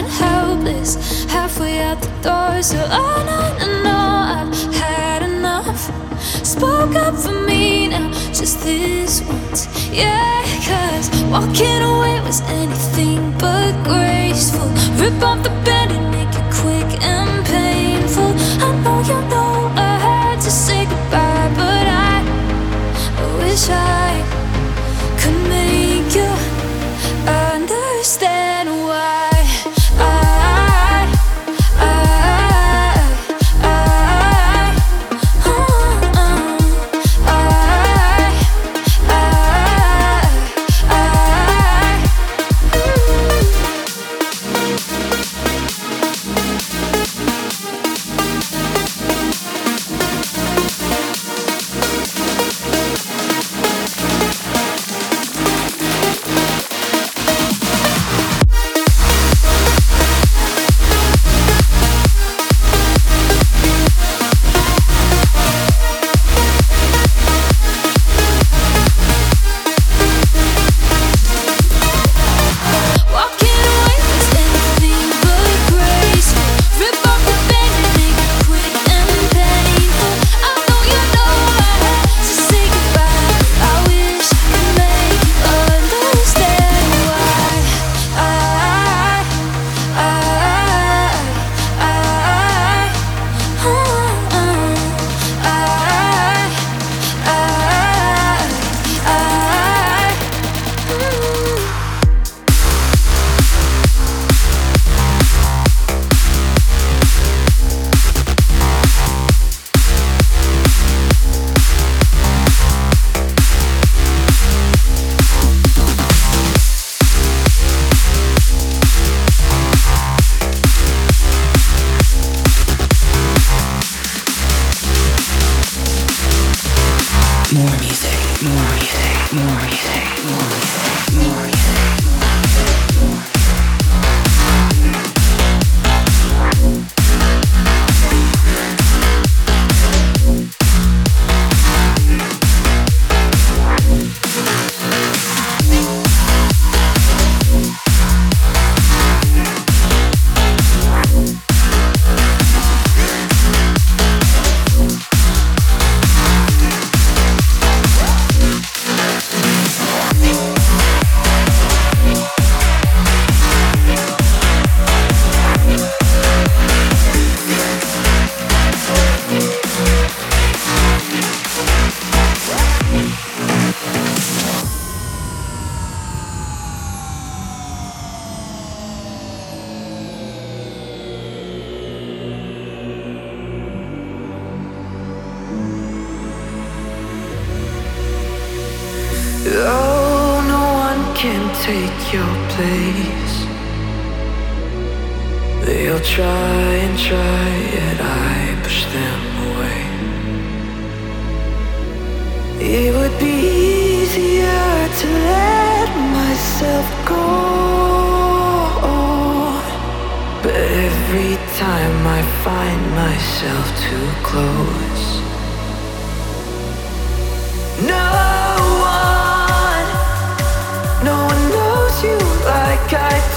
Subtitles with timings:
[0.00, 2.62] feeling helpless, halfway out the door.
[2.62, 5.90] So oh, on and on, I've had enough.
[6.44, 9.66] Spoke up for me now, just this once.
[9.90, 14.68] Yeah, cause walking away was anything but graceful.
[14.96, 18.32] Rip off the bed and make it quick and painful.
[18.64, 19.39] I know you know.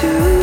[0.03, 0.42] You.